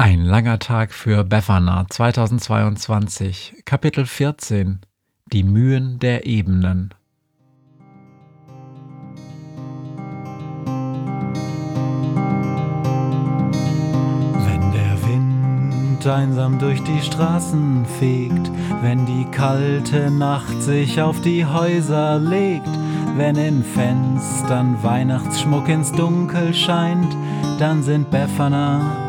Ein 0.00 0.24
langer 0.24 0.60
Tag 0.60 0.92
für 0.92 1.24
Befana 1.24 1.84
2022, 1.90 3.62
Kapitel 3.64 4.06
14 4.06 4.78
Die 5.32 5.42
Mühen 5.42 5.98
der 5.98 6.24
Ebenen. 6.24 6.94
Wenn 14.46 14.72
der 14.72 15.02
Wind 15.02 16.06
einsam 16.06 16.60
durch 16.60 16.80
die 16.84 17.02
Straßen 17.02 17.84
fegt, 17.98 18.52
wenn 18.82 19.04
die 19.04 19.24
kalte 19.32 20.12
Nacht 20.12 20.62
sich 20.62 21.02
auf 21.02 21.20
die 21.22 21.44
Häuser 21.44 22.20
legt, 22.20 22.70
wenn 23.16 23.34
in 23.34 23.64
Fenstern 23.64 24.80
Weihnachtsschmuck 24.80 25.68
ins 25.68 25.90
Dunkel 25.90 26.54
scheint, 26.54 27.16
dann 27.58 27.82
sind 27.82 28.12
Befana 28.12 29.08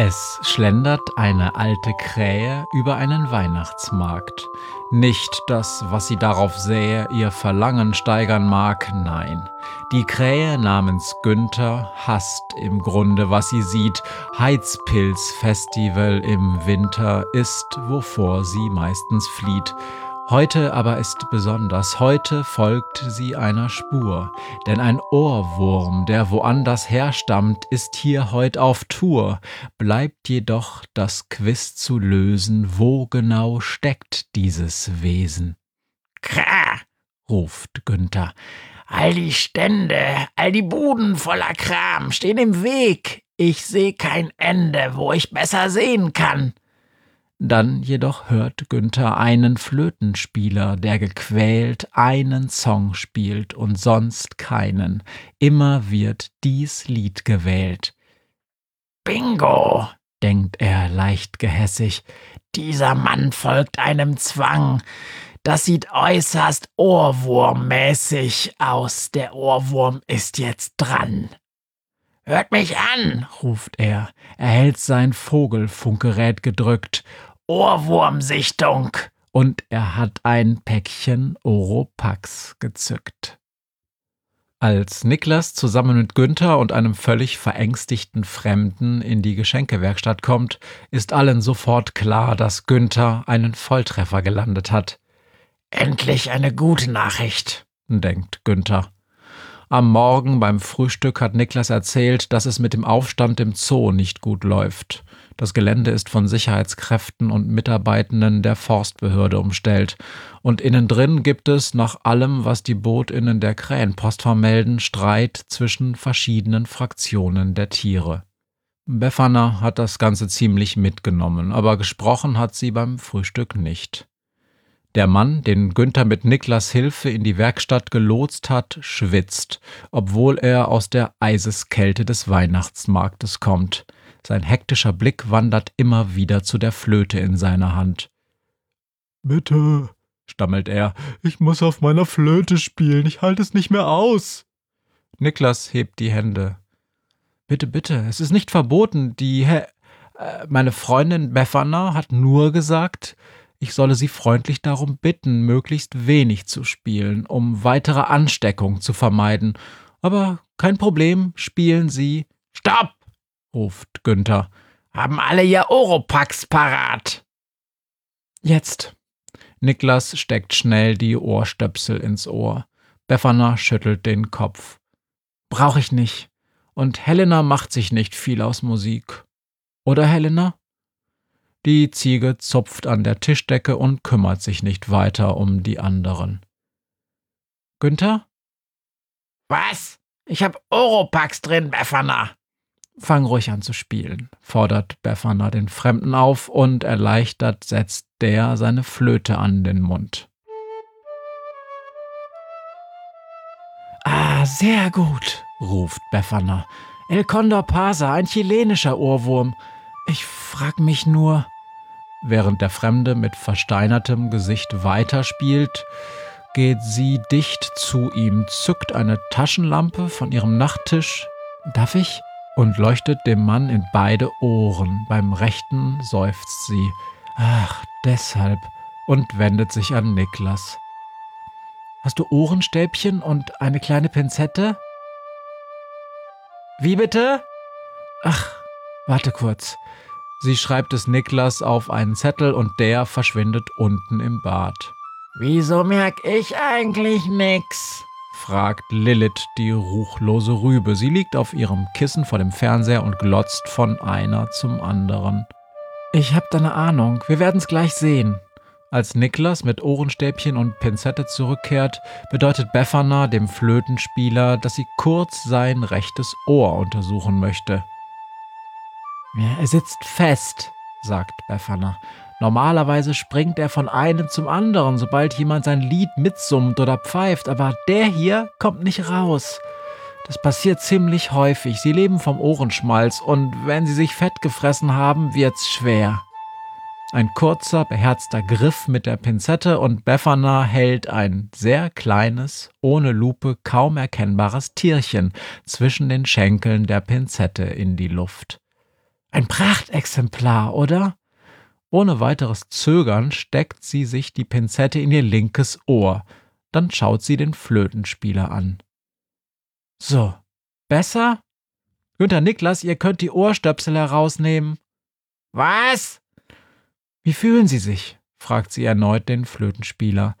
Es 0.00 0.38
schlendert 0.42 1.18
eine 1.18 1.56
alte 1.56 1.92
Krähe 1.92 2.68
über 2.72 2.94
einen 2.94 3.32
Weihnachtsmarkt. 3.32 4.48
Nicht, 4.92 5.42
dass, 5.48 5.84
was 5.90 6.06
sie 6.06 6.16
darauf 6.16 6.56
sähe, 6.56 7.08
ihr 7.10 7.32
Verlangen 7.32 7.94
steigern 7.94 8.46
mag, 8.46 8.92
nein. 8.94 9.50
Die 9.90 10.04
Krähe 10.04 10.56
namens 10.56 11.16
Günther 11.24 11.90
hasst 11.96 12.44
im 12.62 12.78
Grunde, 12.80 13.28
was 13.30 13.48
sie 13.48 13.62
sieht. 13.62 14.00
Heizpilzfestival 14.38 16.20
im 16.20 16.64
Winter 16.64 17.24
ist, 17.32 17.66
wovor 17.88 18.44
sie 18.44 18.70
meistens 18.70 19.26
flieht. 19.26 19.74
Heute 20.30 20.74
aber 20.74 20.98
ist 20.98 21.30
besonders, 21.30 22.00
heute 22.00 22.44
folgt 22.44 23.02
sie 23.08 23.34
einer 23.34 23.70
Spur, 23.70 24.30
denn 24.66 24.78
ein 24.78 25.00
Ohrwurm, 25.10 26.04
der 26.04 26.30
woanders 26.30 26.90
herstammt, 26.90 27.64
ist 27.70 27.96
hier 27.96 28.30
heut 28.30 28.58
auf 28.58 28.84
Tour, 28.84 29.40
bleibt 29.78 30.28
jedoch 30.28 30.84
das 30.92 31.30
Quiz 31.30 31.76
zu 31.76 31.98
lösen, 31.98 32.76
wo 32.76 33.06
genau 33.06 33.60
steckt 33.60 34.36
dieses 34.36 35.00
Wesen. 35.00 35.56
Krah, 36.20 36.78
ruft 37.30 37.86
Günther, 37.86 38.34
all 38.86 39.14
die 39.14 39.32
Stände, 39.32 40.28
all 40.36 40.52
die 40.52 40.60
Buden 40.60 41.16
voller 41.16 41.54
Kram 41.54 42.12
stehen 42.12 42.36
im 42.36 42.62
Weg, 42.62 43.24
ich 43.38 43.64
seh 43.64 43.94
kein 43.94 44.30
Ende, 44.36 44.90
wo 44.92 45.10
ich 45.10 45.30
besser 45.30 45.70
sehen 45.70 46.12
kann. 46.12 46.52
Dann 47.40 47.82
jedoch 47.84 48.30
hört 48.30 48.68
Günther 48.68 49.16
einen 49.16 49.58
Flötenspieler, 49.58 50.74
der 50.76 50.98
gequält 50.98 51.88
einen 51.92 52.48
Song 52.48 52.94
spielt 52.94 53.54
und 53.54 53.78
sonst 53.78 54.38
keinen. 54.38 55.04
Immer 55.38 55.88
wird 55.88 56.32
dies 56.42 56.88
Lied 56.88 57.24
gewählt. 57.24 57.94
Bingo, 59.04 59.88
denkt 60.20 60.56
er 60.60 60.88
leicht 60.88 61.38
gehässig, 61.38 62.02
dieser 62.56 62.96
Mann 62.96 63.30
folgt 63.30 63.78
einem 63.78 64.16
Zwang. 64.16 64.82
Das 65.44 65.64
sieht 65.64 65.92
äußerst 65.92 66.68
ohrwurmmäßig 66.76 68.54
aus. 68.58 69.12
Der 69.12 69.34
Ohrwurm 69.34 70.00
ist 70.08 70.38
jetzt 70.38 70.74
dran. 70.76 71.28
Hört 72.28 72.52
mich 72.52 72.76
an, 72.76 73.26
ruft 73.42 73.76
er. 73.78 74.10
Er 74.36 74.48
hält 74.48 74.76
sein 74.76 75.14
Vogelfunkgerät 75.14 76.42
gedrückt 76.42 77.02
Ohrwurmsichtung. 77.46 78.90
Und 79.30 79.64
er 79.70 79.96
hat 79.96 80.20
ein 80.24 80.60
Päckchen 80.62 81.38
Oropax 81.42 82.56
gezückt. 82.58 83.38
Als 84.60 85.04
Niklas 85.04 85.54
zusammen 85.54 85.96
mit 85.96 86.14
Günther 86.14 86.58
und 86.58 86.70
einem 86.70 86.94
völlig 86.94 87.38
verängstigten 87.38 88.24
Fremden 88.24 89.00
in 89.00 89.22
die 89.22 89.34
Geschenkewerkstatt 89.34 90.20
kommt, 90.20 90.60
ist 90.90 91.14
allen 91.14 91.40
sofort 91.40 91.94
klar, 91.94 92.36
dass 92.36 92.66
Günther 92.66 93.24
einen 93.26 93.54
Volltreffer 93.54 94.20
gelandet 94.20 94.70
hat. 94.70 95.00
Endlich 95.70 96.30
eine 96.30 96.54
gute 96.54 96.90
Nachricht, 96.90 97.66
denkt 97.86 98.44
Günther. 98.44 98.92
Am 99.70 99.90
Morgen 99.90 100.40
beim 100.40 100.60
Frühstück 100.60 101.20
hat 101.20 101.34
Niklas 101.34 101.68
erzählt, 101.68 102.32
dass 102.32 102.46
es 102.46 102.58
mit 102.58 102.72
dem 102.72 102.86
Aufstand 102.86 103.38
im 103.38 103.52
Zoo 103.52 103.92
nicht 103.92 104.22
gut 104.22 104.42
läuft. 104.42 105.04
Das 105.36 105.52
Gelände 105.52 105.90
ist 105.90 106.08
von 106.08 106.26
Sicherheitskräften 106.26 107.30
und 107.30 107.48
Mitarbeitenden 107.48 108.42
der 108.42 108.56
Forstbehörde 108.56 109.38
umstellt. 109.38 109.98
Und 110.40 110.62
innen 110.62 110.88
drin 110.88 111.22
gibt 111.22 111.50
es, 111.50 111.74
nach 111.74 111.96
allem, 112.02 112.46
was 112.46 112.62
die 112.62 112.74
Bootinnen 112.74 113.40
der 113.40 113.54
Krähenpost 113.54 114.22
vermelden, 114.22 114.80
Streit 114.80 115.36
zwischen 115.48 115.96
verschiedenen 115.96 116.64
Fraktionen 116.64 117.52
der 117.52 117.68
Tiere. 117.68 118.22
Befana 118.86 119.60
hat 119.60 119.78
das 119.78 119.98
Ganze 119.98 120.28
ziemlich 120.28 120.78
mitgenommen, 120.78 121.52
aber 121.52 121.76
gesprochen 121.76 122.38
hat 122.38 122.54
sie 122.54 122.70
beim 122.70 122.98
Frühstück 122.98 123.54
nicht. 123.54 124.07
Der 124.98 125.06
Mann, 125.06 125.42
den 125.42 125.74
Günther 125.74 126.04
mit 126.04 126.24
Niklas 126.24 126.72
Hilfe 126.72 127.08
in 127.08 127.22
die 127.22 127.38
Werkstatt 127.38 127.92
gelotst 127.92 128.50
hat, 128.50 128.78
schwitzt, 128.80 129.60
obwohl 129.92 130.38
er 130.38 130.66
aus 130.66 130.90
der 130.90 131.14
Eiseskälte 131.20 132.04
des 132.04 132.28
Weihnachtsmarktes 132.28 133.38
kommt. 133.38 133.86
Sein 134.26 134.42
hektischer 134.42 134.92
Blick 134.92 135.30
wandert 135.30 135.72
immer 135.76 136.16
wieder 136.16 136.42
zu 136.42 136.58
der 136.58 136.72
Flöte 136.72 137.20
in 137.20 137.36
seiner 137.36 137.76
Hand. 137.76 138.10
Bitte, 139.22 139.88
stammelt 140.26 140.68
er, 140.68 140.94
ich 141.22 141.38
muss 141.38 141.62
auf 141.62 141.80
meiner 141.80 142.04
Flöte 142.04 142.58
spielen, 142.58 143.06
ich 143.06 143.22
halte 143.22 143.40
es 143.40 143.54
nicht 143.54 143.70
mehr 143.70 143.86
aus. 143.86 144.46
Niklas 145.20 145.72
hebt 145.72 146.00
die 146.00 146.10
Hände. 146.10 146.56
Bitte, 147.46 147.68
bitte, 147.68 148.04
es 148.08 148.18
ist 148.18 148.32
nicht 148.32 148.50
verboten. 148.50 149.14
Die 149.14 149.46
He 149.46 149.60
äh, 150.18 150.46
meine 150.48 150.72
Freundin 150.72 151.32
Befana 151.32 151.94
hat 151.94 152.10
nur 152.10 152.50
gesagt, 152.52 153.16
ich 153.60 153.74
solle 153.74 153.94
sie 153.94 154.08
freundlich 154.08 154.62
darum 154.62 154.98
bitten, 154.98 155.42
möglichst 155.42 156.06
wenig 156.06 156.46
zu 156.46 156.64
spielen, 156.64 157.26
um 157.26 157.64
weitere 157.64 158.00
Ansteckung 158.00 158.80
zu 158.80 158.92
vermeiden. 158.92 159.54
Aber 160.00 160.40
kein 160.56 160.78
Problem, 160.78 161.32
spielen 161.34 161.88
Sie. 161.88 162.26
Stopp! 162.52 162.94
ruft 163.54 164.04
Günther. 164.04 164.50
Haben 164.92 165.18
alle 165.18 165.42
ihr 165.42 165.70
Oropax 165.70 166.46
parat? 166.46 167.24
Jetzt. 168.42 168.94
Niklas 169.60 170.16
steckt 170.18 170.54
schnell 170.54 170.96
die 170.96 171.16
Ohrstöpsel 171.16 171.98
ins 171.98 172.28
Ohr. 172.28 172.66
Befana 173.08 173.56
schüttelt 173.56 174.06
den 174.06 174.30
Kopf. 174.30 174.78
Brauch 175.48 175.76
ich 175.76 175.92
nicht. 175.92 176.30
Und 176.74 177.06
Helena 177.06 177.42
macht 177.42 177.72
sich 177.72 177.90
nicht 177.90 178.14
viel 178.14 178.40
aus 178.40 178.62
Musik. 178.62 179.24
Oder 179.84 180.06
Helena? 180.06 180.54
Die 181.68 181.90
Ziege 181.90 182.38
zupft 182.38 182.86
an 182.86 183.04
der 183.04 183.20
Tischdecke 183.20 183.76
und 183.76 184.02
kümmert 184.02 184.40
sich 184.40 184.62
nicht 184.62 184.90
weiter 184.90 185.36
um 185.36 185.62
die 185.62 185.78
anderen. 185.78 186.40
Günther? 187.78 188.24
Was? 189.50 189.98
Ich 190.24 190.42
hab 190.42 190.62
Oropax 190.70 191.42
drin, 191.42 191.70
Befana. 191.70 192.30
Fang 192.98 193.26
ruhig 193.26 193.50
an 193.50 193.60
zu 193.60 193.74
spielen, 193.74 194.30
fordert 194.40 194.96
Befana 195.02 195.50
den 195.50 195.68
Fremden 195.68 196.14
auf 196.14 196.48
und 196.48 196.84
erleichtert 196.84 197.64
setzt 197.64 198.06
der 198.22 198.56
seine 198.56 198.82
Flöte 198.82 199.36
an 199.36 199.62
den 199.62 199.82
Mund. 199.82 200.30
Ah, 204.06 204.46
sehr 204.46 204.90
gut, 204.90 205.44
ruft 205.60 206.00
Befana. 206.12 206.64
El 207.10 207.24
Condor 207.24 207.64
Pasa, 207.64 208.14
ein 208.14 208.24
chilenischer 208.24 208.96
Ohrwurm. 208.96 209.54
Ich 210.06 210.24
frag 210.24 210.78
mich 210.78 211.04
nur, 211.04 211.44
während 212.22 212.60
der 212.60 212.70
Fremde 212.70 213.14
mit 213.14 213.36
versteinertem 213.36 214.30
Gesicht 214.30 214.84
weiterspielt, 214.84 215.84
geht 216.54 216.82
sie 216.82 217.20
dicht 217.30 217.70
zu 217.76 218.10
ihm, 218.12 218.46
zückt 218.48 218.94
eine 218.94 219.18
Taschenlampe 219.30 220.08
von 220.08 220.32
ihrem 220.32 220.58
Nachttisch. 220.58 221.26
Darf 221.74 221.94
ich? 221.94 222.20
Und 222.56 222.76
leuchtet 222.78 223.18
dem 223.26 223.44
Mann 223.44 223.68
in 223.68 223.84
beide 223.92 224.30
Ohren. 224.40 225.06
Beim 225.08 225.32
rechten 225.32 226.00
seufzt 226.02 226.66
sie. 226.66 226.90
Ach, 227.36 227.84
deshalb. 228.04 228.58
Und 229.06 229.38
wendet 229.38 229.70
sich 229.72 229.94
an 229.94 230.14
Niklas. 230.14 230.78
Hast 232.02 232.18
du 232.18 232.26
Ohrenstäbchen 232.30 233.22
und 233.22 233.60
eine 233.60 233.80
kleine 233.80 234.08
Pinzette? 234.08 234.76
Wie 236.80 236.96
bitte? 236.96 237.44
Ach, 238.24 238.50
warte 239.06 239.30
kurz. 239.30 239.78
Sie 240.40 240.56
schreibt 240.56 240.92
es 240.92 241.08
Niklas 241.08 241.62
auf 241.62 241.90
einen 241.90 242.14
Zettel 242.14 242.52
und 242.52 242.78
der 242.78 243.06
verschwindet 243.06 243.70
unten 243.76 244.20
im 244.20 244.40
Bad. 244.40 244.94
Wieso 245.40 245.82
merk 245.82 246.24
ich 246.24 246.56
eigentlich 246.56 247.26
nix? 247.26 248.04
fragt 248.34 248.84
Lilith 248.90 249.46
die 249.58 249.72
ruchlose 249.72 250.52
Rübe. 250.52 250.94
Sie 250.94 251.10
liegt 251.10 251.34
auf 251.34 251.54
ihrem 251.54 251.86
Kissen 251.96 252.24
vor 252.24 252.38
dem 252.38 252.52
Fernseher 252.52 253.02
und 253.02 253.18
glotzt 253.18 253.68
von 253.68 254.00
einer 254.00 254.48
zum 254.50 254.80
anderen. 254.80 255.44
Ich 256.12 256.34
hab 256.34 256.48
da 256.50 256.60
ne 256.60 256.72
Ahnung. 256.72 257.22
Wir 257.26 257.40
werden's 257.40 257.66
gleich 257.66 257.94
sehen. 257.94 258.38
Als 258.90 259.14
Niklas 259.16 259.64
mit 259.64 259.82
Ohrenstäbchen 259.82 260.56
und 260.56 260.78
Pinzette 260.78 261.26
zurückkehrt, 261.26 262.00
bedeutet 262.30 262.72
Befana 262.72 263.26
dem 263.26 263.48
Flötenspieler, 263.48 264.56
dass 264.56 264.76
sie 264.76 264.86
kurz 264.96 265.42
sein 265.42 265.82
rechtes 265.82 266.32
Ohr 266.46 266.78
untersuchen 266.78 267.38
möchte. 267.40 267.84
Er 269.36 269.66
sitzt 269.66 270.04
fest, 270.04 270.72
sagt 271.02 271.32
Befana. 271.48 271.98
Normalerweise 272.40 273.14
springt 273.14 273.58
er 273.58 273.68
von 273.68 273.88
einem 273.88 274.28
zum 274.28 274.46
anderen, 274.48 274.96
sobald 274.96 275.34
jemand 275.34 275.64
sein 275.64 275.80
Lied 275.80 276.08
mitsummt 276.16 276.78
oder 276.78 276.96
pfeift, 276.96 277.48
aber 277.48 277.74
der 277.88 278.04
hier 278.04 278.50
kommt 278.58 278.84
nicht 278.84 279.08
raus. 279.10 279.60
Das 280.26 280.40
passiert 280.40 280.80
ziemlich 280.80 281.32
häufig. 281.32 281.78
Sie 281.80 281.92
leben 281.92 282.20
vom 282.20 282.40
Ohrenschmalz 282.40 283.20
und 283.20 283.54
wenn 283.66 283.86
sie 283.86 283.94
sich 283.94 284.14
fett 284.14 284.40
gefressen 284.40 284.94
haben, 284.94 285.34
wird's 285.34 285.68
schwer. 285.68 286.22
Ein 287.12 287.30
kurzer, 287.34 287.86
beherzter 287.86 288.42
Griff 288.42 288.86
mit 288.86 289.06
der 289.06 289.16
Pinzette 289.16 289.80
und 289.80 290.04
Befana 290.04 290.62
hält 290.62 291.08
ein 291.08 291.50
sehr 291.54 291.88
kleines, 291.88 292.70
ohne 292.82 293.12
Lupe 293.12 293.56
kaum 293.64 293.96
erkennbares 293.96 294.74
Tierchen 294.74 295.32
zwischen 295.64 296.10
den 296.10 296.26
Schenkeln 296.26 296.86
der 296.86 297.00
Pinzette 297.00 297.64
in 297.64 297.96
die 297.96 298.08
Luft. 298.08 298.60
Ein 299.30 299.46
Prachtexemplar, 299.46 300.74
oder? 300.74 301.16
Ohne 301.90 302.20
weiteres 302.20 302.68
Zögern 302.68 303.32
steckt 303.32 303.82
sie 303.82 304.04
sich 304.04 304.32
die 304.32 304.44
Pinzette 304.44 305.00
in 305.00 305.10
ihr 305.10 305.22
linkes 305.22 305.78
Ohr, 305.86 306.24
dann 306.72 306.90
schaut 306.90 307.22
sie 307.22 307.36
den 307.36 307.54
Flötenspieler 307.54 308.50
an. 308.50 308.78
So, 310.02 310.34
besser? 310.88 311.40
Günther 312.18 312.40
Niklas, 312.40 312.84
ihr 312.84 312.96
könnt 312.96 313.20
die 313.20 313.30
Ohrstöpsel 313.30 313.96
herausnehmen. 313.96 314.78
Was? 315.52 316.20
Wie 317.22 317.32
fühlen 317.32 317.68
Sie 317.68 317.78
sich? 317.78 318.18
fragt 318.38 318.72
sie 318.72 318.84
erneut 318.84 319.28
den 319.28 319.44
Flötenspieler. 319.44 320.36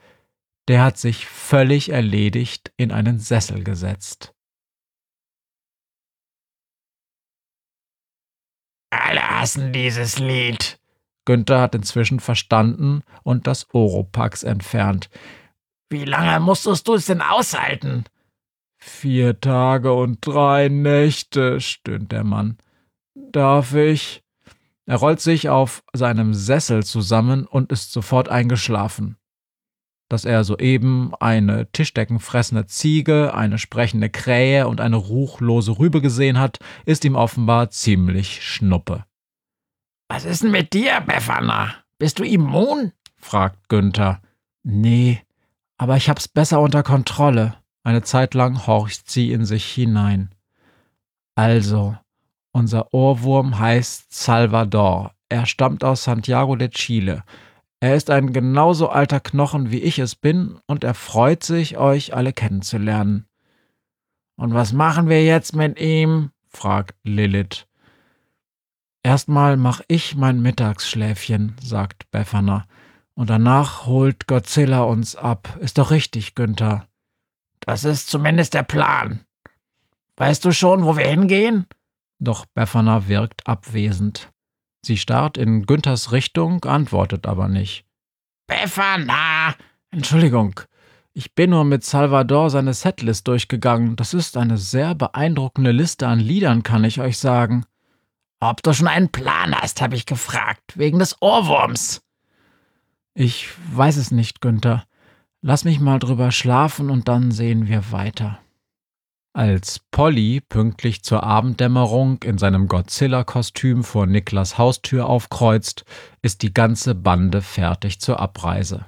Der 0.68 0.82
hat 0.82 0.98
sich 0.98 1.26
völlig 1.26 1.88
erledigt 1.90 2.72
in 2.76 2.92
einen 2.92 3.18
Sessel 3.18 3.64
gesetzt. 3.64 4.34
Alle 8.90 9.22
hassen 9.22 9.72
dieses 9.72 10.18
Lied, 10.18 10.78
Günther 11.28 11.60
hat 11.60 11.74
inzwischen 11.74 12.20
verstanden 12.20 13.02
und 13.22 13.46
das 13.46 13.66
Oropax 13.74 14.44
entfernt. 14.44 15.10
Wie 15.90 16.06
lange 16.06 16.40
musstest 16.40 16.88
du 16.88 16.94
es 16.94 17.04
denn 17.04 17.20
aushalten? 17.20 18.04
Vier 18.78 19.38
Tage 19.38 19.92
und 19.92 20.26
drei 20.26 20.70
Nächte, 20.70 21.60
stöhnt 21.60 22.12
der 22.12 22.24
Mann. 22.24 22.56
Darf 23.14 23.74
ich? 23.74 24.22
Er 24.86 24.96
rollt 24.96 25.20
sich 25.20 25.50
auf 25.50 25.82
seinem 25.92 26.32
Sessel 26.32 26.82
zusammen 26.82 27.44
und 27.46 27.72
ist 27.72 27.92
sofort 27.92 28.30
eingeschlafen. 28.30 29.18
Dass 30.08 30.24
er 30.24 30.42
soeben 30.44 31.12
eine 31.20 31.70
tischdeckenfressende 31.72 32.66
Ziege, 32.66 33.34
eine 33.34 33.58
sprechende 33.58 34.08
Krähe 34.08 34.66
und 34.66 34.80
eine 34.80 34.96
ruchlose 34.96 35.78
Rübe 35.78 36.00
gesehen 36.00 36.38
hat, 36.38 36.58
ist 36.86 37.04
ihm 37.04 37.14
offenbar 37.14 37.70
ziemlich 37.70 38.42
schnuppe. 38.42 39.04
Was 40.08 40.24
ist 40.24 40.42
denn 40.42 40.50
mit 40.50 40.72
dir, 40.72 41.02
Befana? 41.02 41.74
Bist 41.98 42.18
du 42.18 42.24
immun? 42.24 42.92
fragt 43.18 43.68
Günther. 43.68 44.22
Nee, 44.62 45.20
aber 45.76 45.96
ich 45.96 46.08
hab's 46.08 46.28
besser 46.28 46.60
unter 46.60 46.82
Kontrolle. 46.82 47.56
Eine 47.84 48.02
Zeit 48.02 48.34
lang 48.34 48.66
horcht 48.66 49.10
sie 49.10 49.32
in 49.32 49.44
sich 49.44 49.64
hinein. 49.64 50.34
Also, 51.34 51.96
unser 52.52 52.92
Ohrwurm 52.92 53.58
heißt 53.58 54.12
Salvador. 54.12 55.12
Er 55.28 55.46
stammt 55.46 55.84
aus 55.84 56.04
Santiago 56.04 56.56
de 56.56 56.68
Chile. 56.68 57.22
Er 57.80 57.94
ist 57.94 58.10
ein 58.10 58.32
genauso 58.32 58.88
alter 58.88 59.20
Knochen 59.20 59.70
wie 59.70 59.80
ich 59.80 59.98
es 59.98 60.16
bin 60.16 60.58
und 60.66 60.82
er 60.82 60.94
freut 60.94 61.44
sich, 61.44 61.78
euch 61.78 62.14
alle 62.14 62.32
kennenzulernen. 62.32 63.26
Und 64.36 64.54
was 64.54 64.72
machen 64.72 65.08
wir 65.08 65.24
jetzt 65.24 65.54
mit 65.54 65.78
ihm? 65.78 66.30
fragt 66.48 66.96
Lilith. 67.04 67.66
Erstmal 69.02 69.56
mach 69.56 69.80
ich 69.88 70.16
mein 70.16 70.42
Mittagsschläfchen, 70.42 71.56
sagt 71.62 72.10
Befana. 72.10 72.66
Und 73.14 73.30
danach 73.30 73.86
holt 73.86 74.26
Godzilla 74.26 74.82
uns 74.82 75.16
ab. 75.16 75.56
Ist 75.60 75.78
doch 75.78 75.90
richtig, 75.90 76.34
Günther. 76.34 76.86
Das 77.60 77.84
ist 77.84 78.08
zumindest 78.08 78.54
der 78.54 78.62
Plan. 78.62 79.24
Weißt 80.16 80.44
du 80.44 80.52
schon, 80.52 80.84
wo 80.84 80.96
wir 80.96 81.06
hingehen? 81.06 81.66
Doch 82.18 82.46
Befana 82.46 83.08
wirkt 83.08 83.46
abwesend. 83.46 84.30
Sie 84.82 84.96
starrt 84.96 85.36
in 85.36 85.66
Günthers 85.66 86.12
Richtung, 86.12 86.64
antwortet 86.64 87.26
aber 87.26 87.48
nicht. 87.48 87.84
Befana! 88.46 89.54
Entschuldigung, 89.90 90.60
ich 91.12 91.34
bin 91.34 91.50
nur 91.50 91.64
mit 91.64 91.84
Salvador 91.84 92.50
seine 92.50 92.74
Setlist 92.74 93.26
durchgegangen. 93.26 93.96
Das 93.96 94.14
ist 94.14 94.36
eine 94.36 94.56
sehr 94.56 94.94
beeindruckende 94.94 95.72
Liste 95.72 96.06
an 96.06 96.20
Liedern, 96.20 96.62
kann 96.62 96.84
ich 96.84 97.00
euch 97.00 97.18
sagen. 97.18 97.64
Ob 98.40 98.62
du 98.62 98.72
schon 98.72 98.86
einen 98.86 99.10
Plan 99.10 99.54
hast, 99.54 99.80
habe 99.80 99.96
ich 99.96 100.06
gefragt, 100.06 100.78
wegen 100.78 101.00
des 101.00 101.20
Ohrwurms. 101.20 102.02
Ich 103.14 103.48
weiß 103.72 103.96
es 103.96 104.12
nicht, 104.12 104.40
Günther. 104.40 104.84
Lass 105.40 105.64
mich 105.64 105.80
mal 105.80 105.98
drüber 105.98 106.30
schlafen 106.30 106.88
und 106.88 107.08
dann 107.08 107.32
sehen 107.32 107.66
wir 107.66 107.90
weiter. 107.90 108.38
Als 109.38 109.78
Polly 109.92 110.40
pünktlich 110.40 111.04
zur 111.04 111.22
Abenddämmerung 111.22 112.20
in 112.24 112.38
seinem 112.38 112.66
Godzilla-Kostüm 112.66 113.84
vor 113.84 114.08
Niklas 114.08 114.58
Haustür 114.58 115.06
aufkreuzt, 115.06 115.84
ist 116.22 116.42
die 116.42 116.52
ganze 116.52 116.96
Bande 116.96 117.40
fertig 117.40 118.00
zur 118.00 118.18
Abreise. 118.18 118.86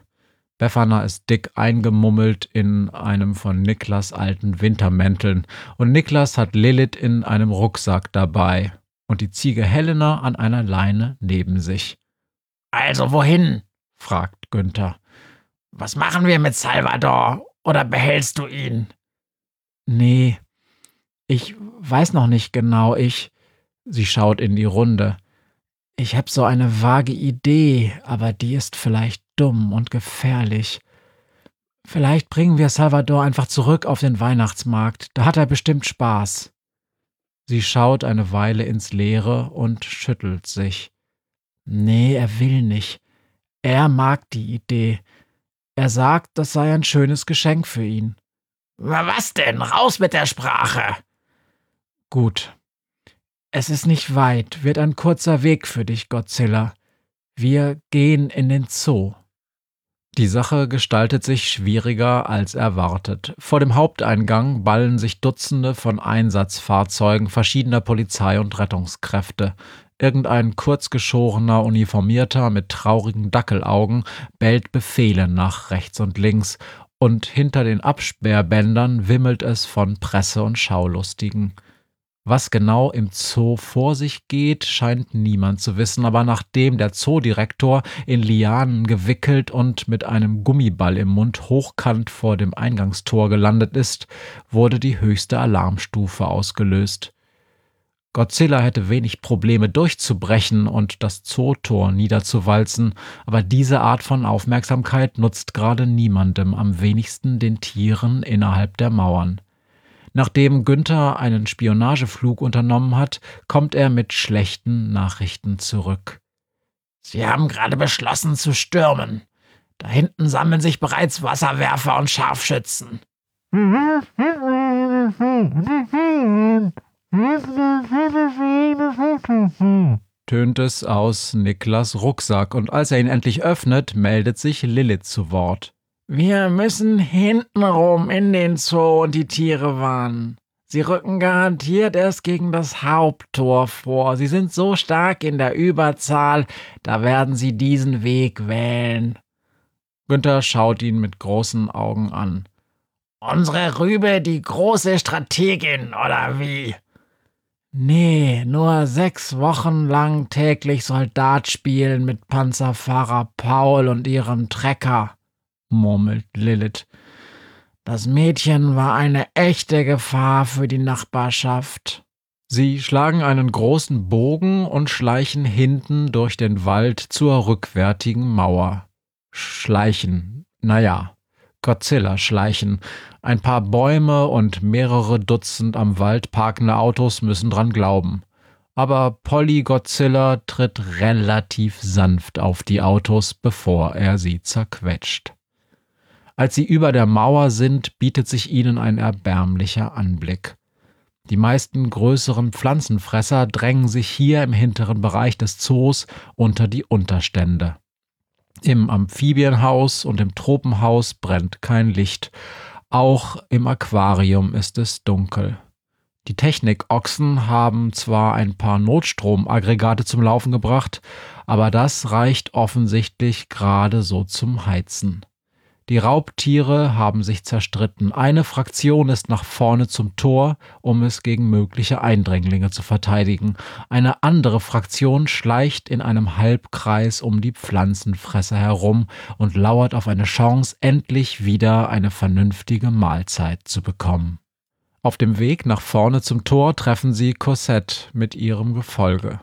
Befana 0.59 1.05
ist 1.05 1.31
dick 1.31 1.53
eingemummelt 1.55 2.47
in 2.53 2.91
einem 2.91 3.37
von 3.37 3.63
Niklas 3.63 4.13
alten 4.13 4.61
Wintermänteln 4.61 5.47
und 5.77 5.93
Niklas 5.93 6.37
hat 6.37 6.57
Lilith 6.57 6.97
in 6.97 7.23
einem 7.23 7.53
Rucksack 7.53 8.11
dabei, 8.11 8.73
und 9.07 9.21
die 9.21 9.31
Ziege 9.31 9.63
Helena 9.63 10.19
an 10.19 10.35
einer 10.35 10.65
Leine 10.65 11.17
neben 11.21 11.61
sich. 11.61 11.97
Also 12.73 13.13
wohin? 13.13 13.63
fragt 13.99 14.51
Günther. 14.51 14.97
Was 15.71 15.95
machen 15.95 16.27
wir 16.27 16.41
mit 16.41 16.57
Salvador? 16.57 17.47
Oder 17.63 17.85
behältst 17.85 18.37
du 18.41 18.49
ihn? 18.49 18.89
Nee, 19.93 20.39
ich 21.27 21.57
weiß 21.81 22.13
noch 22.13 22.29
nicht 22.29 22.53
genau. 22.53 22.95
Ich. 22.95 23.33
Sie 23.85 24.07
schaut 24.07 24.41
in 24.41 24.55
die 24.55 24.65
Runde. 24.65 25.17
Ich 25.97 26.15
hab 26.15 26.31
so 26.31 26.45
eine 26.45 26.81
vage 26.81 27.13
Idee, 27.13 27.93
aber 28.05 28.33
die 28.33 28.55
ist 28.55 28.77
vielleicht 28.77 29.25
dumm 29.35 29.73
und 29.73 29.91
gefährlich. 29.91 30.79
Vielleicht 31.85 32.31
bringen 32.31 32.57
wir 32.57 32.69
Salvador 32.69 33.25
einfach 33.25 33.49
zurück 33.49 33.85
auf 33.85 33.99
den 33.99 34.21
Weihnachtsmarkt. 34.21 35.09
Da 35.15 35.25
hat 35.25 35.37
er 35.37 35.47
bestimmt 35.47 35.87
Spaß. 35.87 36.53
Sie 37.49 37.61
schaut 37.61 38.05
eine 38.05 38.31
Weile 38.31 38.63
ins 38.63 38.93
Leere 38.93 39.51
und 39.51 39.85
schüttelt 39.85 40.47
sich. 40.47 40.93
Nee, 41.65 42.15
er 42.15 42.39
will 42.39 42.63
nicht. 42.63 43.01
Er 43.63 43.89
mag 43.89 44.31
die 44.31 44.55
Idee. 44.55 45.01
Er 45.75 45.89
sagt, 45.89 46.31
das 46.35 46.53
sei 46.53 46.73
ein 46.73 46.85
schönes 46.85 47.27
Geschenk 47.27 47.67
für 47.67 47.85
ihn. 47.85 48.15
Was 48.83 49.35
denn? 49.35 49.61
Raus 49.61 49.99
mit 49.99 50.15
der 50.15 50.25
Sprache. 50.25 50.97
Gut. 52.09 52.57
Es 53.51 53.69
ist 53.69 53.87
nicht 53.87 54.15
weit, 54.15 54.65
wird 54.65 54.79
ein 54.79 54.97
kurzer 54.97 55.43
Weg 55.43 55.69
für 55.69 55.85
dich, 55.85 56.09
Godzilla. 56.09 56.73
Wir 57.37 57.79
gehen 57.91 58.31
in 58.31 58.49
den 58.49 58.65
Zoo. 58.71 59.13
Die 60.17 60.29
Sache 60.29 60.67
gestaltet 60.67 61.25
sich 61.25 61.51
schwieriger 61.51 62.31
als 62.31 62.55
erwartet. 62.55 63.35
Vor 63.39 63.61
dem 63.61 63.75
Haupteingang 63.75 64.65
ballen 64.65 64.99
sich 64.99 65.21
Dutzende 65.21 65.75
von 65.75 66.01
Einsatzfahrzeugen 66.01 67.29
verschiedener 67.29 67.83
Polizei 67.83 68.41
und 68.41 68.59
Rettungskräfte. 68.59 69.57
Irgendein 70.01 70.57
kurzgeschorener 70.57 71.63
Uniformierter 71.63 72.49
mit 72.49 72.71
traurigen 72.71 73.31
Dackelaugen 73.31 74.05
bellt 74.39 74.73
Befehle 74.73 75.29
nach 75.29 75.71
rechts 75.71 76.01
und 76.01 76.17
links, 76.17 76.57
und 77.01 77.27
hinter 77.27 77.65
den 77.65 77.81
Absperrbändern 77.81 79.09
wimmelt 79.09 79.43
es 79.43 79.65
von 79.65 79.99
Presse 79.99 80.43
und 80.43 80.59
Schaulustigen. 80.59 81.55
Was 82.25 82.51
genau 82.51 82.91
im 82.91 83.09
Zoo 83.11 83.57
vor 83.57 83.95
sich 83.95 84.29
geht, 84.29 84.65
scheint 84.65 85.15
niemand 85.15 85.63
zu 85.63 85.79
wissen, 85.79 86.05
aber 86.05 86.23
nachdem 86.23 86.77
der 86.77 86.93
Zoodirektor 86.93 87.83
in 88.07 88.23
Lianen 88.23 88.87
gewickelt 88.87 89.51
und 89.51 89.89
mit 89.89 90.05
einem 90.05 90.45
Gummiball 90.45 90.99
im 90.99 91.09
Mund 91.09 91.49
hochkant 91.49 92.11
vor 92.11 92.37
dem 92.37 92.53
Eingangstor 92.53 93.31
gelandet 93.31 93.75
ist, 93.75 94.07
wurde 94.51 94.79
die 94.79 95.01
höchste 95.01 95.41
Alarmstufe 95.41 96.27
ausgelöst. 96.27 97.15
Godzilla 98.13 98.61
hätte 98.61 98.89
wenig 98.89 99.23
Probleme 99.23 99.69
durchzubrechen 99.69 100.67
und 100.67 101.05
das 101.05 101.23
Zootor 101.23 101.93
niederzuwalzen, 101.93 102.95
aber 103.25 103.45
diese 103.45 103.81
Art 103.81 104.03
von 104.03 104.27
Aufmerksamkeit 104.27 105.17
nutzt 105.17 105.55
gerade 105.55 105.87
niemandem, 105.87 106.55
am 106.55 106.81
wenigsten 106.81 107.39
den 107.39 107.61
Tieren 107.61 108.25
innerhalb 108.25 108.77
der 108.79 108.91
Mauern. 108.91 109.41
Nachdem 110.13 110.65
Günther 110.65 111.21
einen 111.21 111.47
Spionageflug 111.47 112.41
unternommen 112.41 112.97
hat, 112.97 113.21
kommt 113.47 113.77
er 113.77 113.91
mit 113.91 114.13
schlechten 114.13 114.93
Nachrichten 114.93 115.61
zurück. 115.61 116.21
Sie 117.01 117.25
haben 117.25 117.47
gerade 117.47 117.77
beschlossen 117.77 118.35
zu 118.35 118.53
stürmen. 118.53 119.23
Da 119.79 119.89
hinten 119.89 120.29
sammeln 120.29 120.61
sich 120.61 120.81
bereits 120.81 121.23
Wasserwerfer 121.23 121.97
und 121.97 122.11
Scharfschützen. 122.11 122.99
tönt 130.27 130.61
es 130.61 130.85
aus 130.85 131.35
Niklas 131.35 132.01
Rucksack, 132.01 132.55
und 132.55 132.73
als 132.73 132.93
er 132.93 133.01
ihn 133.01 133.09
endlich 133.09 133.43
öffnet, 133.43 133.97
meldet 133.97 134.39
sich 134.39 134.63
Lilith 134.63 135.03
zu 135.03 135.33
Wort. 135.33 135.73
Wir 136.07 136.51
müssen 136.51 137.01
hintenrum 137.01 138.11
in 138.11 138.33
den 138.33 138.57
Zoo 138.57 139.03
und 139.03 139.17
die 139.17 139.27
Tiere 139.27 139.81
warnen. 139.81 140.39
Sie 140.67 140.83
rücken 140.83 141.19
garantiert 141.19 141.97
erst 141.97 142.23
gegen 142.23 142.53
das 142.53 142.85
Haupttor 142.85 143.67
vor. 143.67 144.17
Sie 144.17 144.29
sind 144.29 144.53
so 144.53 144.77
stark 144.77 145.25
in 145.25 145.37
der 145.37 145.57
Überzahl, 145.57 146.47
da 146.85 147.03
werden 147.03 147.35
sie 147.35 147.57
diesen 147.57 148.05
Weg 148.05 148.47
wählen. 148.47 149.19
Günther 150.07 150.43
schaut 150.43 150.81
ihn 150.81 151.01
mit 151.01 151.19
großen 151.19 151.73
Augen 151.73 152.13
an. 152.13 152.49
Unsere 153.19 153.81
Rübe, 153.81 154.21
die 154.21 154.41
große 154.41 155.01
Strategin, 155.01 155.89
oder 155.89 156.39
wie? 156.39 156.77
Nee, 157.73 158.45
nur 158.45 158.89
sechs 158.89 159.37
Wochen 159.37 159.87
lang 159.87 160.29
täglich 160.29 160.85
Soldat 160.85 161.49
spielen 161.49 162.05
mit 162.05 162.27
Panzerfahrer 162.27 163.33
Paul 163.37 163.87
und 163.87 164.09
ihrem 164.09 164.49
Trecker, 164.49 165.17
murmelt 165.69 166.27
Lilith. 166.35 166.89
Das 167.85 168.09
Mädchen 168.09 168.75
war 168.75 168.95
eine 168.95 169.29
echte 169.35 169.85
Gefahr 169.85 170.47
für 170.47 170.67
die 170.67 170.79
Nachbarschaft. 170.79 172.05
Sie 172.49 172.81
schlagen 172.83 173.23
einen 173.23 173.53
großen 173.53 174.09
Bogen 174.09 174.67
und 174.67 174.91
schleichen 174.91 175.45
hinten 175.45 176.11
durch 176.11 176.37
den 176.37 176.65
Wald 176.65 176.99
zur 176.99 177.47
rückwärtigen 177.47 178.27
Mauer. 178.29 178.89
Schleichen, 179.31 180.45
naja, 180.61 181.17
Godzilla 181.63 182.19
schleichen. 182.19 182.81
Ein 183.23 183.41
paar 183.41 183.61
Bäume 183.61 184.27
und 184.27 184.63
mehrere 184.63 185.21
Dutzend 185.21 185.77
am 185.77 185.99
Wald 185.99 186.31
parkende 186.31 186.77
Autos 186.77 187.23
müssen 187.23 187.51
dran 187.51 187.71
glauben. 187.73 188.23
Aber 188.75 189.19
Polly 189.23 189.63
Godzilla 189.63 190.39
tritt 190.47 191.01
relativ 191.01 191.81
sanft 191.81 192.39
auf 192.39 192.63
die 192.63 192.81
Autos, 192.81 193.35
bevor 193.35 193.95
er 193.95 194.17
sie 194.17 194.43
zerquetscht. 194.43 195.35
Als 196.37 196.55
sie 196.55 196.65
über 196.65 196.93
der 196.93 197.05
Mauer 197.05 197.51
sind, 197.51 197.99
bietet 197.99 198.27
sich 198.27 198.51
ihnen 198.51 198.79
ein 198.79 198.97
erbärmlicher 198.97 199.95
Anblick. 199.95 200.57
Die 201.29 201.37
meisten 201.37 201.91
größeren 201.91 202.53
Pflanzenfresser 202.53 203.47
drängen 203.47 203.89
sich 203.89 204.09
hier 204.09 204.43
im 204.43 204.55
hinteren 204.55 205.01
Bereich 205.03 205.37
des 205.37 205.59
Zoos 205.59 206.07
unter 206.35 206.67
die 206.67 206.85
Unterstände. 206.85 207.77
Im 208.63 208.91
Amphibienhaus 208.91 210.05
und 210.05 210.21
im 210.21 210.35
Tropenhaus 210.35 211.15
brennt 211.15 211.63
kein 211.63 211.91
Licht. 211.91 212.31
Auch 212.91 213.37
im 213.49 213.67
Aquarium 213.67 214.55
ist 214.55 214.79
es 214.79 215.05
dunkel. 215.05 215.59
Die 216.29 216.37
Technik-Ochsen 216.37 217.47
haben 217.47 217.93
zwar 217.93 218.35
ein 218.35 218.55
paar 218.55 218.79
Notstromaggregate 218.79 220.05
zum 220.05 220.23
Laufen 220.23 220.53
gebracht, 220.53 221.01
aber 221.47 221.71
das 221.71 222.11
reicht 222.11 222.55
offensichtlich 222.55 223.49
gerade 223.49 224.03
so 224.03 224.25
zum 224.25 224.67
Heizen. 224.67 225.25
Die 225.91 225.99
Raubtiere 225.99 226.95
haben 226.95 227.25
sich 227.25 227.43
zerstritten. 227.43 228.13
Eine 228.13 228.45
Fraktion 228.45 229.09
ist 229.09 229.29
nach 229.29 229.43
vorne 229.43 229.89
zum 229.89 230.15
Tor, 230.15 230.57
um 230.83 231.03
es 231.03 231.25
gegen 231.25 231.51
mögliche 231.51 232.01
Eindringlinge 232.01 232.71
zu 232.71 232.83
verteidigen. 232.83 233.57
Eine 233.89 234.23
andere 234.23 234.61
Fraktion 234.61 235.27
schleicht 235.27 235.89
in 235.89 236.01
einem 236.01 236.37
Halbkreis 236.37 237.23
um 237.23 237.41
die 237.41 237.51
Pflanzenfresser 237.51 238.57
herum 238.57 239.09
und 239.37 239.57
lauert 239.57 239.97
auf 239.97 240.07
eine 240.07 240.23
Chance, 240.23 240.77
endlich 240.81 241.45
wieder 241.45 241.89
eine 241.89 242.13
vernünftige 242.13 242.93
Mahlzeit 242.93 243.63
zu 243.65 243.83
bekommen. 243.83 244.39
Auf 245.03 245.17
dem 245.17 245.41
Weg 245.41 245.67
nach 245.67 245.81
vorne 245.81 246.23
zum 246.23 246.45
Tor 246.45 246.77
treffen 246.77 247.13
sie 247.13 247.35
Cosette 247.35 248.11
mit 248.13 248.37
ihrem 248.37 248.75
Gefolge. 248.75 249.41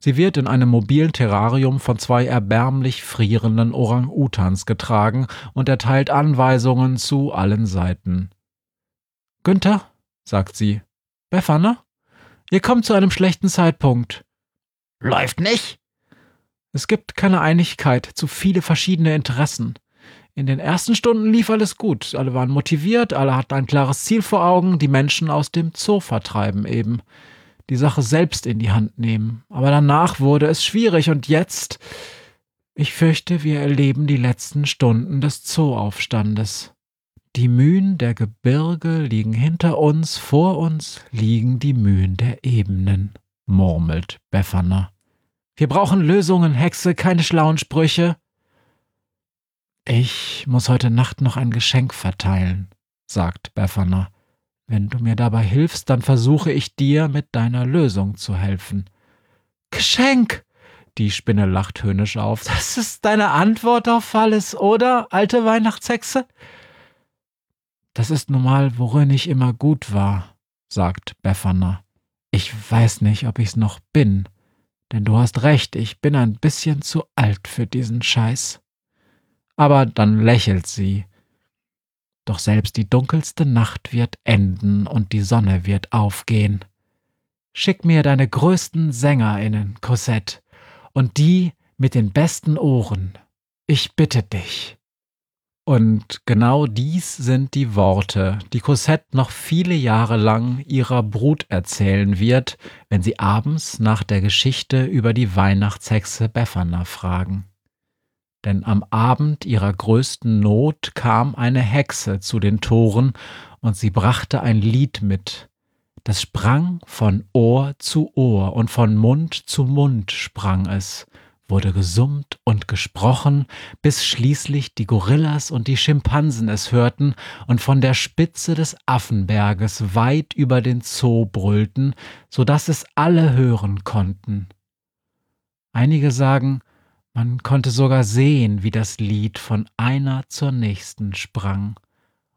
Sie 0.00 0.16
wird 0.16 0.36
in 0.36 0.46
einem 0.46 0.68
mobilen 0.68 1.12
Terrarium 1.12 1.80
von 1.80 1.98
zwei 1.98 2.26
erbärmlich 2.26 3.02
frierenden 3.02 3.72
Orang-Utans 3.72 4.64
getragen 4.64 5.26
und 5.54 5.68
erteilt 5.68 6.10
Anweisungen 6.10 6.96
zu 6.96 7.32
allen 7.32 7.66
Seiten. 7.66 8.30
Günther, 9.42 9.90
sagt 10.24 10.56
sie, 10.56 10.82
Befana, 11.30 11.84
ihr 12.50 12.60
kommt 12.60 12.84
zu 12.84 12.94
einem 12.94 13.10
schlechten 13.10 13.48
Zeitpunkt. 13.48 14.24
Läuft 15.00 15.40
nicht? 15.40 15.78
Es 16.72 16.86
gibt 16.86 17.16
keine 17.16 17.40
Einigkeit, 17.40 18.06
zu 18.06 18.26
viele 18.26 18.62
verschiedene 18.62 19.14
Interessen. 19.14 19.74
In 20.34 20.46
den 20.46 20.60
ersten 20.60 20.94
Stunden 20.94 21.32
lief 21.32 21.50
alles 21.50 21.76
gut, 21.76 22.14
alle 22.14 22.34
waren 22.34 22.50
motiviert, 22.50 23.12
alle 23.12 23.34
hatten 23.34 23.54
ein 23.54 23.66
klares 23.66 24.04
Ziel 24.04 24.22
vor 24.22 24.44
Augen, 24.44 24.78
die 24.78 24.86
Menschen 24.86 25.30
aus 25.30 25.50
dem 25.50 25.72
Zoo 25.74 25.98
vertreiben 25.98 26.64
eben 26.66 27.02
die 27.70 27.76
Sache 27.76 28.02
selbst 28.02 28.46
in 28.46 28.58
die 28.58 28.70
Hand 28.70 28.98
nehmen. 28.98 29.44
Aber 29.48 29.70
danach 29.70 30.20
wurde 30.20 30.46
es 30.46 30.64
schwierig 30.64 31.10
und 31.10 31.28
jetzt, 31.28 31.78
ich 32.74 32.92
fürchte, 32.92 33.42
wir 33.42 33.60
erleben 33.60 34.06
die 34.06 34.16
letzten 34.16 34.66
Stunden 34.66 35.20
des 35.20 35.42
Zooaufstandes. 35.44 36.72
Die 37.36 37.48
Mühen 37.48 37.98
der 37.98 38.14
Gebirge 38.14 39.02
liegen 39.02 39.32
hinter 39.32 39.78
uns, 39.78 40.16
vor 40.16 40.58
uns 40.58 41.04
liegen 41.10 41.58
die 41.58 41.74
Mühen 41.74 42.16
der 42.16 42.44
Ebenen, 42.44 43.12
murmelt 43.46 44.18
Befana. 44.30 44.90
Wir 45.56 45.68
brauchen 45.68 46.00
Lösungen, 46.00 46.54
Hexe, 46.54 46.94
keine 46.94 47.22
schlauen 47.22 47.58
Sprüche. 47.58 48.16
Ich 49.86 50.46
muss 50.46 50.68
heute 50.68 50.90
Nacht 50.90 51.20
noch 51.20 51.36
ein 51.36 51.50
Geschenk 51.50 51.94
verteilen, 51.94 52.68
sagt 53.06 53.54
Befana. 53.54 54.08
Wenn 54.68 54.90
du 54.90 54.98
mir 54.98 55.16
dabei 55.16 55.42
hilfst, 55.42 55.88
dann 55.88 56.02
versuche 56.02 56.52
ich 56.52 56.76
dir 56.76 57.08
mit 57.08 57.28
deiner 57.32 57.64
Lösung 57.64 58.16
zu 58.16 58.36
helfen. 58.36 58.88
Geschenk! 59.70 60.44
Die 60.98 61.10
Spinne 61.10 61.46
lacht 61.46 61.82
höhnisch 61.82 62.16
auf. 62.16 62.44
Das 62.44 62.76
ist 62.76 63.04
deine 63.04 63.30
Antwort 63.30 63.88
auf 63.88 64.14
alles, 64.14 64.54
oder, 64.54 65.06
alte 65.10 65.44
Weihnachtshexe? 65.44 66.26
Das 67.94 68.10
ist 68.10 68.30
nun 68.30 68.42
mal, 68.42 68.76
worin 68.78 69.10
ich 69.10 69.28
immer 69.28 69.52
gut 69.52 69.92
war, 69.92 70.36
sagt 70.68 71.14
Befana. 71.22 71.82
Ich 72.30 72.52
weiß 72.70 73.00
nicht, 73.00 73.26
ob 73.26 73.38
ich's 73.38 73.56
noch 73.56 73.80
bin, 73.92 74.28
denn 74.92 75.04
du 75.04 75.16
hast 75.16 75.42
recht, 75.44 75.76
ich 75.76 76.00
bin 76.00 76.14
ein 76.14 76.34
bisschen 76.34 76.82
zu 76.82 77.04
alt 77.14 77.48
für 77.48 77.66
diesen 77.66 78.02
Scheiß. 78.02 78.60
Aber 79.56 79.86
dann 79.86 80.20
lächelt 80.20 80.66
sie 80.66 81.06
doch 82.28 82.38
selbst 82.38 82.76
die 82.76 82.88
dunkelste 82.88 83.46
Nacht 83.46 83.92
wird 83.92 84.16
enden 84.24 84.86
und 84.86 85.12
die 85.12 85.22
Sonne 85.22 85.66
wird 85.66 85.92
aufgehen. 85.92 86.64
Schick 87.52 87.84
mir 87.84 88.02
deine 88.02 88.28
größten 88.28 88.92
SängerInnen, 88.92 89.76
Cosette, 89.80 90.40
und 90.92 91.16
die 91.16 91.52
mit 91.76 91.94
den 91.94 92.12
besten 92.12 92.58
Ohren. 92.58 93.14
Ich 93.66 93.94
bitte 93.94 94.22
dich. 94.22 94.76
Und 95.64 96.22
genau 96.24 96.66
dies 96.66 97.16
sind 97.16 97.54
die 97.54 97.74
Worte, 97.74 98.38
die 98.52 98.60
Cosette 98.60 99.04
noch 99.12 99.30
viele 99.30 99.74
Jahre 99.74 100.16
lang 100.16 100.60
ihrer 100.60 101.02
Brut 101.02 101.44
erzählen 101.50 102.18
wird, 102.18 102.56
wenn 102.88 103.02
sie 103.02 103.18
abends 103.18 103.78
nach 103.78 104.02
der 104.02 104.22
Geschichte 104.22 104.84
über 104.84 105.12
die 105.12 105.36
Weihnachtshexe 105.36 106.28
Befana 106.28 106.84
fragen 106.84 107.44
denn 108.48 108.64
am 108.64 108.82
Abend 108.88 109.44
ihrer 109.44 109.70
größten 109.70 110.40
Not 110.40 110.92
kam 110.94 111.34
eine 111.34 111.60
Hexe 111.60 112.18
zu 112.18 112.40
den 112.40 112.62
Toren, 112.62 113.12
und 113.60 113.76
sie 113.76 113.90
brachte 113.90 114.40
ein 114.40 114.62
Lied 114.62 115.02
mit, 115.02 115.50
Das 116.02 116.22
sprang 116.22 116.80
von 116.86 117.24
Ohr 117.34 117.74
zu 117.78 118.10
Ohr 118.14 118.54
und 118.54 118.70
von 118.70 118.96
Mund 118.96 119.34
zu 119.34 119.64
Mund 119.64 120.12
sprang 120.12 120.64
es, 120.66 121.06
wurde 121.46 121.74
gesummt 121.74 122.38
und 122.44 122.68
gesprochen, 122.68 123.44
bis 123.82 124.06
schließlich 124.06 124.74
die 124.74 124.86
Gorillas 124.86 125.50
und 125.50 125.68
die 125.68 125.76
Schimpansen 125.76 126.48
es 126.48 126.72
hörten 126.72 127.14
und 127.48 127.60
von 127.60 127.82
der 127.82 127.92
Spitze 127.92 128.54
des 128.54 128.76
Affenberges 128.86 129.94
weit 129.94 130.32
über 130.32 130.62
den 130.62 130.80
Zoo 130.80 131.26
brüllten, 131.26 131.94
so 132.30 132.44
dass 132.44 132.68
es 132.68 132.86
alle 132.94 133.34
hören 133.34 133.84
konnten. 133.84 134.48
Einige 135.74 136.10
sagen, 136.12 136.60
man 137.18 137.42
konnte 137.42 137.70
sogar 137.70 138.04
sehen, 138.04 138.62
wie 138.62 138.70
das 138.70 139.00
Lied 139.00 139.40
von 139.40 139.68
einer 139.76 140.22
zur 140.28 140.52
nächsten 140.52 141.16
sprang. 141.16 141.74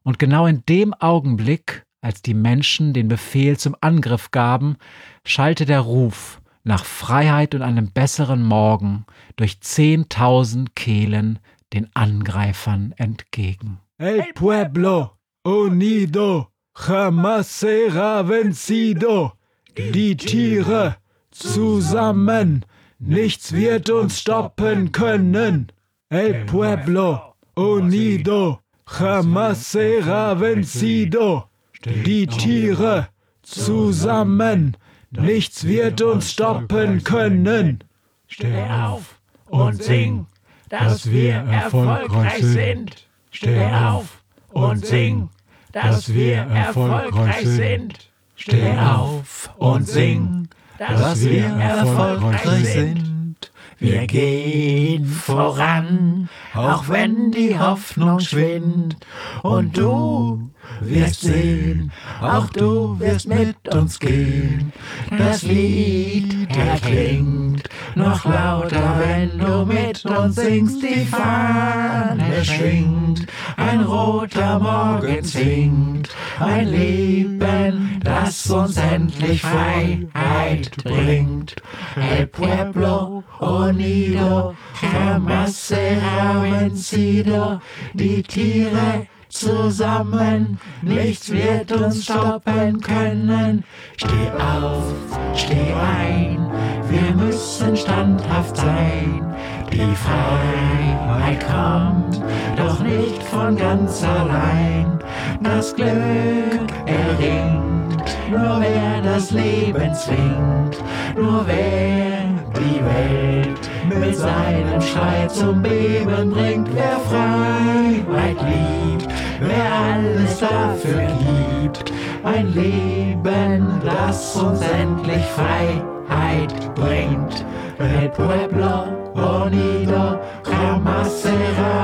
Und 0.01 0.17
genau 0.17 0.47
in 0.47 0.65
dem 0.67 0.95
Augenblick, 0.95 1.83
als 2.01 2.23
die 2.23 2.33
Menschen 2.33 2.91
den 2.91 3.07
Befehl 3.07 3.59
zum 3.59 3.75
Angriff 3.79 4.31
gaben, 4.31 4.77
schallte 5.23 5.67
der 5.67 5.81
Ruf 5.81 6.41
nach 6.63 6.83
Freiheit 6.83 7.53
und 7.53 7.61
einem 7.61 7.91
besseren 7.91 8.41
Morgen 8.41 9.05
durch 9.35 9.61
zehntausend 9.61 10.75
Kehlen 10.75 11.37
den 11.73 11.87
Angreifern 11.93 12.95
entgegen. 12.97 13.79
El 13.99 14.33
pueblo 14.33 15.11
unido 15.43 16.47
jamás 16.73 17.59
será 17.59 18.27
vencido. 18.27 19.33
Die 19.77 20.17
Tiere 20.17 20.95
zusammen, 21.29 22.65
nichts 23.01 23.51
wird 23.51 23.89
uns 23.89 24.19
stoppen 24.19 24.91
können. 24.91 25.71
El 26.09 26.45
pueblo 26.45 27.35
unido 27.55 28.59
jamás 28.85 29.57
será 29.65 30.39
vencido. 30.39 31.49
Die 31.83 32.27
Tiere 32.27 33.07
zusammen, 33.41 34.77
nichts 35.09 35.63
wird 35.63 36.01
uns 36.01 36.31
stoppen 36.31 37.03
können. 37.03 37.83
Steh 38.27 38.63
auf 38.63 39.19
und 39.49 39.81
sing, 39.81 40.27
dass 40.69 41.09
wir 41.09 41.33
erfolgreich 41.33 42.43
sind. 42.43 43.07
Steh 43.31 43.65
auf 43.65 44.23
und 44.51 44.85
sing, 44.85 45.29
dass 45.71 46.13
wir 46.13 46.35
erfolgreich 46.35 47.45
sind. 47.45 48.11
Steh 48.35 48.77
auf 48.77 49.49
und 49.57 49.87
sing, 49.87 50.40
dass 50.89 51.23
wir 51.23 51.45
erfolgreich 51.45 52.73
sind. 52.73 53.10
Wir 53.81 54.05
gehen 54.05 55.07
voran, 55.07 56.29
auch 56.53 56.87
wenn 56.87 57.31
die 57.31 57.57
Hoffnung 57.57 58.19
schwindet. 58.19 59.07
Und 59.41 59.75
du 59.75 60.51
wirst 60.81 61.21
sehen, 61.21 61.91
auch 62.21 62.47
du 62.51 62.99
wirst 62.99 63.27
mit 63.27 63.55
uns 63.73 63.99
gehen. 63.99 64.71
Das 65.17 65.41
Lied 65.41 66.55
erklingt 66.55 67.69
noch 67.95 68.23
lauter, 68.23 68.99
wenn 68.99 69.39
du 69.39 69.65
mit 69.65 70.05
uns 70.05 70.35
singst. 70.35 70.83
Die 70.83 71.03
Fahne 71.05 72.45
schwingt, 72.45 73.25
ein 73.57 73.81
roter 73.81 74.59
Morgen 74.59 75.23
zwingt, 75.23 76.09
ein 76.39 76.67
Leben, 76.67 77.99
das 78.03 78.49
uns 78.51 78.77
endlich 78.77 79.41
Freiheit 79.41 80.71
bringt. 80.83 81.55
El 81.95 82.27
pueblo 82.27 83.23
unido 83.71 84.55
jamás 84.81 85.55
será 85.55 86.41
vencido. 86.41 87.61
Die 87.93 88.21
Tiere 88.23 89.07
zusammen, 89.29 90.59
nichts 90.81 91.31
wird 91.31 91.71
uns 91.71 92.03
stoppen 92.03 92.79
können. 92.81 93.63
Steh 93.97 94.31
auf, 94.37 94.93
steh 95.33 95.73
ein, 95.73 96.51
wir 96.89 97.15
müssen 97.15 97.75
standhaft 97.75 98.57
sein. 98.57 99.35
Die 99.71 99.95
Freiheit 99.95 101.45
kommt, 101.47 102.21
doch 102.57 102.79
nicht 102.81 103.23
von 103.23 103.55
ganz 103.55 104.03
allein. 104.03 104.99
Das 105.41 105.73
Glück 105.73 106.69
erringt, 106.85 108.17
nur 108.29 108.59
wer 108.59 109.01
das 109.01 109.31
Leben 109.31 109.93
zwingt, 109.95 110.83
nur 111.15 111.45
wer 111.47 112.20
die 112.55 112.81
Welt. 112.83 113.69
Mit 113.99 114.15
seinem 114.15 114.81
Schrei 114.81 115.27
zum 115.27 115.61
Beben 115.61 116.31
bringt, 116.31 116.69
wer 116.73 116.99
Freiheit 117.09 118.37
liebt, 118.41 119.07
wer 119.39 119.71
alles 119.93 120.39
dafür 120.39 121.07
gibt, 121.61 121.91
ein 122.23 122.53
Leben, 122.53 123.81
das 123.83 124.35
uns 124.37 124.61
endlich 124.61 125.25
Freiheit 125.35 126.75
bringt. 126.75 127.45
El 127.79 128.09
pueblo 128.09 128.85
unido 129.15 130.19
jamás 130.45 131.25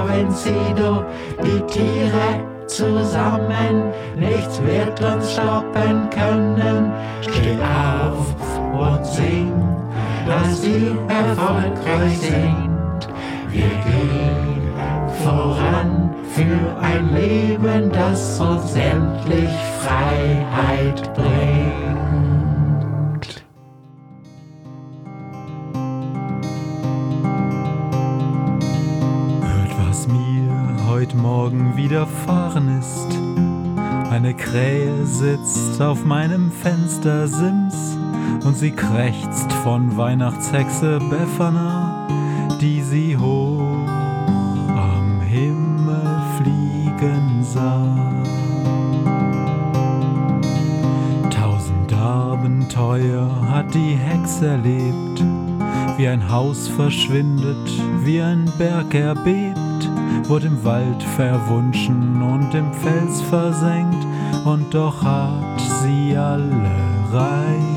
vencido, 0.08 1.06
die 1.44 1.60
Tiere 1.62 2.46
zusammen, 2.68 3.92
nichts 4.16 4.62
wird 4.64 5.02
uns 5.02 5.34
stoppen 5.34 6.10
können. 6.10 6.92
Steh 7.22 7.58
auf 7.62 8.36
und 8.74 9.06
sing, 9.06 9.54
dass 10.28 10.62
wir 10.62 10.98
erfolgreich 11.08 12.20
sind. 12.20 13.08
Wir 13.50 13.70
gehen 13.70 14.62
voran 15.24 16.14
für 16.34 16.78
ein 16.82 17.14
Leben, 17.14 17.92
das 17.92 18.40
uns 18.40 18.76
endlich 18.76 19.50
Freiheit 19.82 21.14
bringt. 21.16 21.86
Hört, 29.42 29.88
was 29.88 30.08
mir 30.08 30.88
heute 30.90 31.16
Morgen 31.16 31.78
widerfahren 31.78 32.80
ist. 32.80 33.18
Eine 34.12 34.34
Krähe 34.34 35.06
sitzt 35.06 35.82
auf 35.82 36.04
meinem 36.04 36.52
Fenstersims 36.52 37.97
und 38.46 38.58
sie 38.58 38.72
krächzt 38.72 39.52
von 39.64 39.98
Weihnachtshexe 39.98 41.00
Befana, 41.10 42.08
die 42.62 42.82
sie 42.82 43.18
hoch 43.18 43.88
am 44.76 45.22
Himmel 45.22 46.22
fliegen 46.38 47.44
sah. 47.44 48.14
Tausend 51.30 51.94
Abenteuer 51.94 53.30
hat 53.50 53.74
die 53.74 53.96
Hexe 53.96 54.48
erlebt, 54.48 55.24
wie 55.98 56.08
ein 56.08 56.30
Haus 56.32 56.68
verschwindet, 56.68 57.72
wie 58.04 58.22
ein 58.22 58.52
Berg 58.58 58.94
erbebt, 58.94 59.90
wurde 60.24 60.48
im 60.48 60.64
Wald 60.64 61.04
verwunschen 61.16 62.22
und 62.22 62.54
im 62.54 62.72
Fels 62.74 63.22
versenkt, 63.22 64.06
und 64.46 64.74
doch 64.74 65.04
hat 65.04 65.60
sie 65.60 66.16
alle 66.16 66.72
reich 67.12 67.77